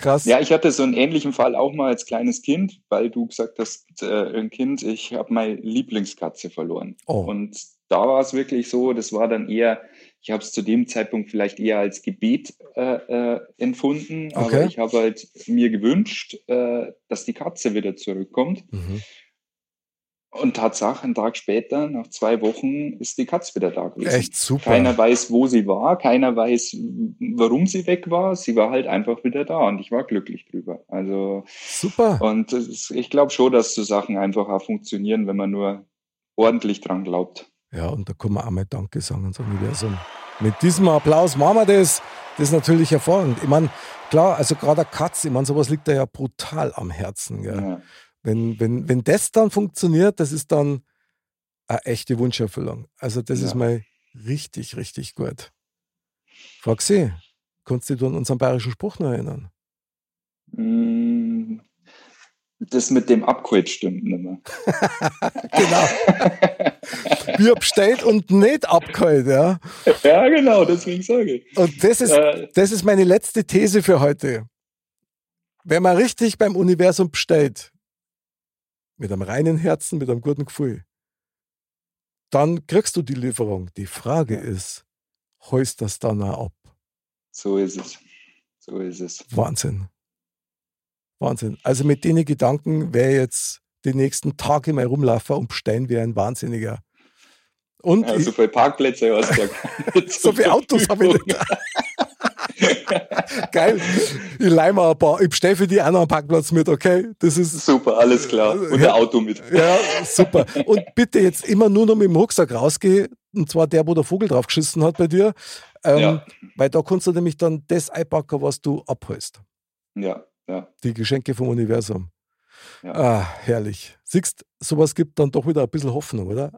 Krass. 0.00 0.24
Ja, 0.24 0.40
ich 0.40 0.50
hatte 0.50 0.72
so 0.72 0.82
einen 0.82 0.94
ähnlichen 0.94 1.32
Fall 1.32 1.54
auch 1.54 1.72
mal 1.72 1.88
als 1.88 2.06
kleines 2.06 2.42
Kind, 2.42 2.80
weil 2.88 3.10
du 3.10 3.26
gesagt 3.26 3.58
hast, 3.58 4.02
äh, 4.02 4.38
ein 4.38 4.50
Kind, 4.50 4.82
ich 4.82 5.12
habe 5.12 5.32
meine 5.32 5.54
Lieblingskatze 5.54 6.50
verloren. 6.50 6.96
Oh. 7.06 7.20
Und 7.20 7.56
da 7.88 7.98
war 8.06 8.20
es 8.20 8.32
wirklich 8.32 8.70
so, 8.70 8.92
das 8.92 9.12
war 9.12 9.28
dann 9.28 9.48
eher, 9.48 9.82
ich 10.22 10.30
habe 10.30 10.42
es 10.42 10.52
zu 10.52 10.62
dem 10.62 10.86
Zeitpunkt 10.86 11.30
vielleicht 11.30 11.60
eher 11.60 11.78
als 11.78 12.02
Gebet 12.02 12.54
äh, 12.76 13.34
äh, 13.34 13.40
empfunden, 13.58 14.28
okay. 14.34 14.38
aber 14.38 14.64
ich 14.64 14.78
habe 14.78 14.98
halt 14.98 15.28
mir 15.46 15.70
gewünscht, 15.70 16.36
äh, 16.46 16.92
dass 17.08 17.24
die 17.24 17.32
Katze 17.32 17.74
wieder 17.74 17.96
zurückkommt. 17.96 18.64
Mhm. 18.72 19.02
Und 20.32 20.54
Tatsache, 20.54 21.02
einen 21.02 21.16
Tag 21.16 21.36
später, 21.36 21.88
nach 21.88 22.06
zwei 22.06 22.40
Wochen, 22.40 22.92
ist 23.00 23.18
die 23.18 23.26
Katze 23.26 23.56
wieder 23.56 23.72
da 23.72 23.88
gewesen. 23.88 24.14
Echt 24.14 24.36
super. 24.36 24.70
Keiner 24.70 24.96
weiß, 24.96 25.32
wo 25.32 25.48
sie 25.48 25.66
war, 25.66 25.98
keiner 25.98 26.36
weiß, 26.36 26.76
warum 27.40 27.66
sie 27.66 27.86
weg 27.86 28.10
war. 28.10 28.36
Sie 28.36 28.54
war 28.54 28.70
halt 28.70 28.86
einfach 28.86 29.24
wieder 29.24 29.44
da 29.44 29.58
und 29.58 29.80
ich 29.80 29.90
war 29.90 30.04
glücklich 30.04 30.46
drüber. 30.46 30.84
Also 30.86 31.44
super. 31.48 32.20
Und 32.22 32.52
ich 32.90 33.10
glaube 33.10 33.30
schon, 33.30 33.52
dass 33.52 33.74
so 33.74 33.82
Sachen 33.82 34.16
einfach 34.16 34.48
auch 34.48 34.62
funktionieren, 34.62 35.26
wenn 35.26 35.36
man 35.36 35.50
nur 35.50 35.84
ordentlich 36.36 36.80
dran 36.80 37.02
glaubt. 37.04 37.50
Ja, 37.72 37.88
und 37.88 38.08
da 38.08 38.12
kann 38.14 38.32
man 38.32 38.44
auch 38.44 38.50
mal 38.50 38.64
Danke 38.64 39.00
sagen 39.00 39.22
ans 39.22 39.40
Universum. 39.40 39.96
Mit 40.40 40.54
diesem 40.62 40.88
Applaus 40.88 41.36
machen 41.36 41.56
wir 41.56 41.66
das. 41.66 42.02
Das 42.36 42.48
ist 42.48 42.52
natürlich 42.52 42.90
hervorragend. 42.90 43.38
Ich 43.42 43.48
meine, 43.48 43.70
klar, 44.08 44.36
also 44.36 44.54
gerade 44.54 44.82
eine 44.82 44.90
Katze, 44.90 45.28
ich 45.28 45.34
meine, 45.34 45.46
sowas 45.46 45.68
liegt 45.68 45.86
da 45.86 45.92
ja 45.92 46.06
brutal 46.06 46.72
am 46.74 46.90
Herzen. 46.90 47.42
Ja. 47.42 47.82
Wenn, 48.22 48.58
wenn, 48.58 48.88
wenn 48.88 49.02
das 49.02 49.32
dann 49.32 49.50
funktioniert, 49.50 50.20
das 50.20 50.32
ist 50.32 50.52
dann 50.52 50.82
eine 51.66 51.84
echte 51.84 52.18
Wunscherfüllung. 52.18 52.86
Also 52.98 53.22
das 53.22 53.40
ja. 53.40 53.46
ist 53.46 53.54
mal 53.54 53.82
richtig, 54.14 54.76
richtig 54.76 55.14
gut. 55.14 55.52
Frag 56.60 56.82
sie, 56.82 57.12
kannst 57.70 57.88
du 57.88 57.94
dich 57.94 58.04
an 58.04 58.16
unseren 58.16 58.38
bayerischen 58.38 58.72
Spruch 58.72 58.98
noch 58.98 59.12
erinnern? 59.12 59.48
Mm, 60.50 61.60
das 62.58 62.90
mit 62.90 63.08
dem 63.08 63.22
Abkult 63.22 63.68
stimmt 63.68 64.02
nicht 64.02 64.20
mehr. 64.20 64.38
genau. 65.52 67.38
Wir 67.38 67.54
bestellt 67.54 68.02
und 68.02 68.32
nicht 68.32 68.68
abgeholt, 68.68 69.28
ja. 69.28 69.60
Ja, 70.02 70.28
genau, 70.28 70.64
deswegen 70.64 71.02
sage 71.02 71.36
ich. 71.36 71.56
Und 71.56 71.82
das 71.84 72.00
ist, 72.00 72.10
äh, 72.10 72.48
das 72.54 72.72
ist 72.72 72.82
meine 72.82 73.04
letzte 73.04 73.44
These 73.44 73.84
für 73.84 74.00
heute. 74.00 74.46
Wenn 75.62 75.84
man 75.84 75.96
richtig 75.96 76.38
beim 76.38 76.56
Universum 76.56 77.12
bestellt, 77.12 77.72
mit 78.96 79.12
einem 79.12 79.22
reinen 79.22 79.58
Herzen, 79.58 79.98
mit 79.98 80.10
einem 80.10 80.22
guten 80.22 80.44
Gefühl, 80.44 80.84
dann 82.30 82.66
kriegst 82.66 82.96
du 82.96 83.02
die 83.02 83.14
Lieferung. 83.14 83.70
Die 83.76 83.86
Frage 83.86 84.36
ist, 84.36 84.84
heust 85.50 85.82
das 85.82 86.00
dann 86.00 86.20
auch 86.20 86.46
ab? 86.46 86.52
So 87.40 87.56
ist 87.56 87.78
es. 87.78 87.98
So 88.58 88.78
ist 88.80 89.00
es. 89.00 89.24
Wahnsinn. 89.30 89.88
Wahnsinn. 91.20 91.56
Also 91.62 91.84
mit 91.84 92.04
den 92.04 92.22
Gedanken 92.26 92.92
wäre 92.92 93.12
jetzt 93.12 93.62
die 93.86 93.94
nächsten 93.94 94.36
Tage 94.36 94.74
mal 94.74 94.84
rumlaufen 94.84 95.36
und 95.36 95.48
bestellen 95.48 95.88
wie 95.88 95.96
ein 95.96 96.14
Wahnsinniger. 96.14 96.82
Und 97.82 98.06
ja, 98.06 98.20
so 98.20 98.32
viele 98.32 98.48
Parkplätze 98.48 99.16
hast 99.16 99.38
du 99.38 100.02
So 100.08 100.32
viele 100.32 100.52
Autos 100.52 100.86
habe 100.90 101.06
ich 101.06 101.14
nicht. 101.24 101.38
Geil. 103.52 103.80
Ich 104.38 104.48
leih 104.48 104.72
mal 104.72 104.90
ein 104.90 104.98
paar. 104.98 105.20
Ich 105.20 105.28
bestelle 105.28 105.56
für 105.56 105.66
die 105.66 105.80
auch 105.80 105.90
noch 105.90 106.00
einen 106.00 106.08
Parkplatz 106.08 106.52
mit, 106.52 106.68
okay? 106.68 107.08
Das 107.18 107.36
ist. 107.36 107.64
Super, 107.64 107.98
alles 107.98 108.28
klar. 108.28 108.54
Und 108.54 108.80
ja, 108.80 108.94
ein 108.94 109.02
Auto 109.02 109.20
mit. 109.20 109.42
Ja, 109.52 109.78
super. 110.04 110.46
Und 110.66 110.82
bitte 110.94 111.20
jetzt 111.20 111.44
immer 111.48 111.68
nur 111.68 111.86
noch 111.86 111.94
mit 111.94 112.08
dem 112.08 112.16
Rucksack 112.16 112.52
rausgehen. 112.52 113.08
Und 113.34 113.50
zwar 113.50 113.66
der, 113.66 113.86
wo 113.86 113.94
der 113.94 114.04
Vogel 114.04 114.28
drauf 114.28 114.46
geschissen 114.46 114.82
hat 114.82 114.98
bei 114.98 115.06
dir. 115.06 115.32
Ähm, 115.84 115.98
ja. 115.98 116.26
Weil 116.56 116.70
da 116.70 116.82
kannst 116.82 117.06
du 117.06 117.12
nämlich 117.12 117.36
dann 117.36 117.64
das 117.68 117.90
einpacken, 117.90 118.42
was 118.42 118.60
du 118.60 118.82
abholst. 118.86 119.40
Ja, 119.94 120.24
ja. 120.48 120.68
Die 120.82 120.94
Geschenke 120.94 121.34
vom 121.34 121.48
Universum. 121.48 122.10
Ja. 122.82 122.94
Ah, 122.94 123.28
herrlich. 123.42 123.96
Siehst, 124.04 124.44
sowas 124.58 124.94
gibt 124.94 125.18
dann 125.18 125.30
doch 125.30 125.46
wieder 125.46 125.62
ein 125.62 125.70
bisschen 125.70 125.92
Hoffnung, 125.92 126.28
oder? 126.28 126.52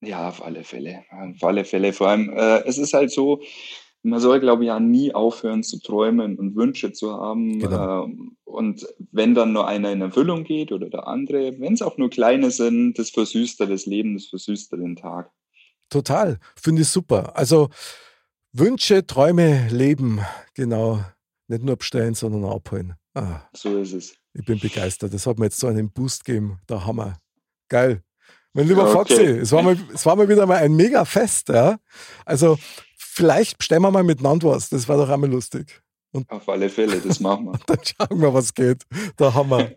Ja, 0.00 0.28
auf 0.28 0.42
alle 0.42 0.64
Fälle. 0.64 1.04
Auf 1.10 1.44
alle 1.44 1.64
Fälle. 1.64 1.92
Vor 1.92 2.08
allem, 2.08 2.30
äh, 2.30 2.60
es 2.66 2.78
ist 2.78 2.94
halt 2.94 3.10
so, 3.10 3.42
man 4.02 4.20
soll, 4.20 4.40
glaube 4.40 4.64
ich, 4.64 4.68
ja 4.68 4.80
nie 4.80 5.14
aufhören 5.14 5.62
zu 5.62 5.78
träumen 5.80 6.38
und 6.38 6.56
Wünsche 6.56 6.92
zu 6.92 7.12
haben. 7.12 7.58
Genau. 7.58 8.04
Ähm, 8.04 8.36
und 8.44 8.86
wenn 9.12 9.34
dann 9.34 9.52
nur 9.52 9.68
einer 9.68 9.92
in 9.92 10.00
Erfüllung 10.00 10.44
geht 10.44 10.72
oder 10.72 10.88
der 10.88 11.06
andere, 11.06 11.58
wenn 11.60 11.74
es 11.74 11.82
auch 11.82 11.98
nur 11.98 12.10
kleine 12.10 12.50
sind, 12.50 12.98
das 12.98 13.10
versüßt 13.10 13.60
das 13.60 13.86
Leben, 13.86 14.14
das 14.14 14.26
versüßt 14.26 14.72
den 14.72 14.96
Tag. 14.96 15.30
Total, 15.88 16.38
finde 16.56 16.82
ich 16.82 16.88
super. 16.88 17.36
Also 17.36 17.68
Wünsche, 18.52 19.06
Träume, 19.06 19.68
Leben, 19.68 20.20
genau. 20.54 21.04
Nicht 21.48 21.64
nur 21.64 21.76
bestellen, 21.76 22.14
sondern 22.14 22.44
auch 22.44 22.56
abholen. 22.56 22.94
Ah, 23.14 23.42
so 23.52 23.78
ist 23.78 23.92
es. 23.92 24.14
Ich 24.34 24.44
bin 24.44 24.58
begeistert. 24.60 25.12
Das 25.12 25.26
hat 25.26 25.38
mir 25.38 25.46
jetzt 25.46 25.58
so 25.58 25.66
einen 25.66 25.90
Boost 25.90 26.24
gegeben. 26.24 26.60
Der 26.68 26.86
Hammer. 26.86 27.18
Geil. 27.68 28.02
Mein 28.52 28.66
lieber 28.66 28.82
okay. 28.82 28.92
Foxy, 28.92 29.22
es 29.22 29.52
war, 29.52 29.62
mal, 29.62 29.76
es 29.94 30.04
war 30.06 30.16
mal 30.16 30.28
wieder 30.28 30.46
mal 30.46 30.56
ein 30.56 30.74
mega 30.74 31.04
Fest. 31.04 31.48
Ja? 31.48 31.78
Also 32.24 32.58
vielleicht 33.10 33.58
bestellen 33.58 33.82
wir 33.82 33.90
mal 33.90 34.04
miteinander 34.04 34.48
was. 34.48 34.68
Das 34.68 34.88
war 34.88 34.96
doch 34.96 35.08
einmal 35.08 35.30
lustig. 35.30 35.82
Und 36.12 36.30
Auf 36.30 36.48
alle 36.48 36.68
Fälle, 36.68 36.98
das 37.00 37.20
machen 37.20 37.46
wir. 37.46 37.58
dann 37.66 37.78
schauen 37.82 38.20
wir, 38.20 38.34
was 38.34 38.54
geht. 38.54 38.82
Da 39.16 39.32
haben 39.32 39.50
wir. 39.50 39.74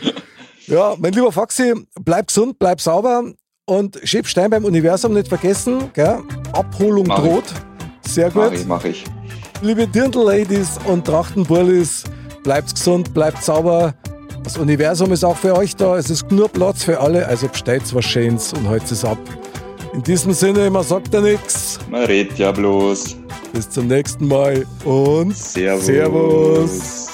ja, 0.66 0.94
mein 0.98 1.12
lieber 1.12 1.32
Foxy, 1.32 1.74
bleib 2.00 2.28
gesund, 2.28 2.58
bleib 2.58 2.80
sauber 2.80 3.32
und 3.66 4.00
schieb 4.04 4.26
Stein 4.26 4.50
beim 4.50 4.64
Universum 4.64 5.12
nicht 5.12 5.28
vergessen. 5.28 5.90
Gell? 5.92 6.22
Abholung 6.52 7.06
mach 7.06 7.20
droht. 7.20 7.44
Ich. 8.04 8.12
Sehr 8.12 8.30
gut. 8.30 8.44
Mach 8.44 8.52
ich, 8.52 8.66
mach 8.66 8.84
ich. 8.84 9.04
Liebe 9.62 9.86
Dirndl-Ladies 9.86 10.78
und 10.84 11.06
Trachtenburlis, 11.06 12.04
bleibt 12.42 12.74
gesund, 12.74 13.12
bleibt 13.14 13.42
sauber. 13.42 13.94
Das 14.44 14.58
Universum 14.58 15.12
ist 15.12 15.24
auch 15.24 15.36
für 15.36 15.56
euch 15.56 15.74
da. 15.74 15.96
Es 15.96 16.08
ist 16.10 16.30
nur 16.30 16.48
Platz 16.48 16.84
für 16.84 17.00
alle, 17.00 17.26
also 17.26 17.48
bestellt 17.48 17.82
was 17.94 18.04
Schönes 18.04 18.52
und 18.52 18.68
heute 18.68 18.94
es 18.94 19.04
ab. 19.04 19.18
In 19.96 20.02
diesem 20.02 20.34
Sinne, 20.34 20.68
man 20.68 20.84
sagt 20.84 21.14
er 21.14 21.20
ja 21.20 21.32
nichts. 21.32 21.78
Man 21.88 22.04
redet 22.04 22.38
ja 22.38 22.52
bloß. 22.52 23.16
Bis 23.54 23.70
zum 23.70 23.86
nächsten 23.86 24.28
Mal 24.28 24.66
und 24.84 25.34
Servus. 25.34 25.86
Servus. 25.86 27.08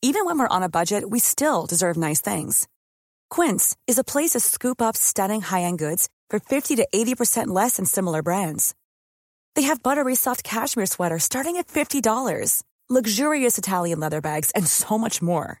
Even 0.00 0.24
when 0.24 0.38
we're 0.38 0.48
on 0.48 0.62
a 0.62 0.68
budget, 0.70 1.04
we 1.10 1.18
still 1.18 1.66
deserve 1.66 1.98
nice 1.98 2.22
things. 2.22 2.66
Quince 3.28 3.76
is 3.86 3.98
a 3.98 4.02
place 4.02 4.30
to 4.30 4.40
scoop 4.40 4.80
up 4.80 4.96
stunning 4.96 5.42
high-end 5.42 5.78
goods 5.78 6.08
for 6.30 6.40
50 6.40 6.76
to 6.76 6.88
80% 6.90 7.48
less 7.48 7.76
than 7.76 7.84
similar 7.84 8.22
brands. 8.22 8.74
They 9.56 9.66
have 9.68 9.82
buttery 9.82 10.14
soft 10.14 10.42
cashmere 10.42 10.86
sweaters 10.86 11.24
starting 11.24 11.58
at 11.58 11.68
$50, 11.68 12.62
luxurious 12.88 13.58
Italian 13.58 14.00
leather 14.00 14.22
bags, 14.22 14.50
and 14.52 14.66
so 14.66 14.96
much 14.96 15.20
more. 15.20 15.60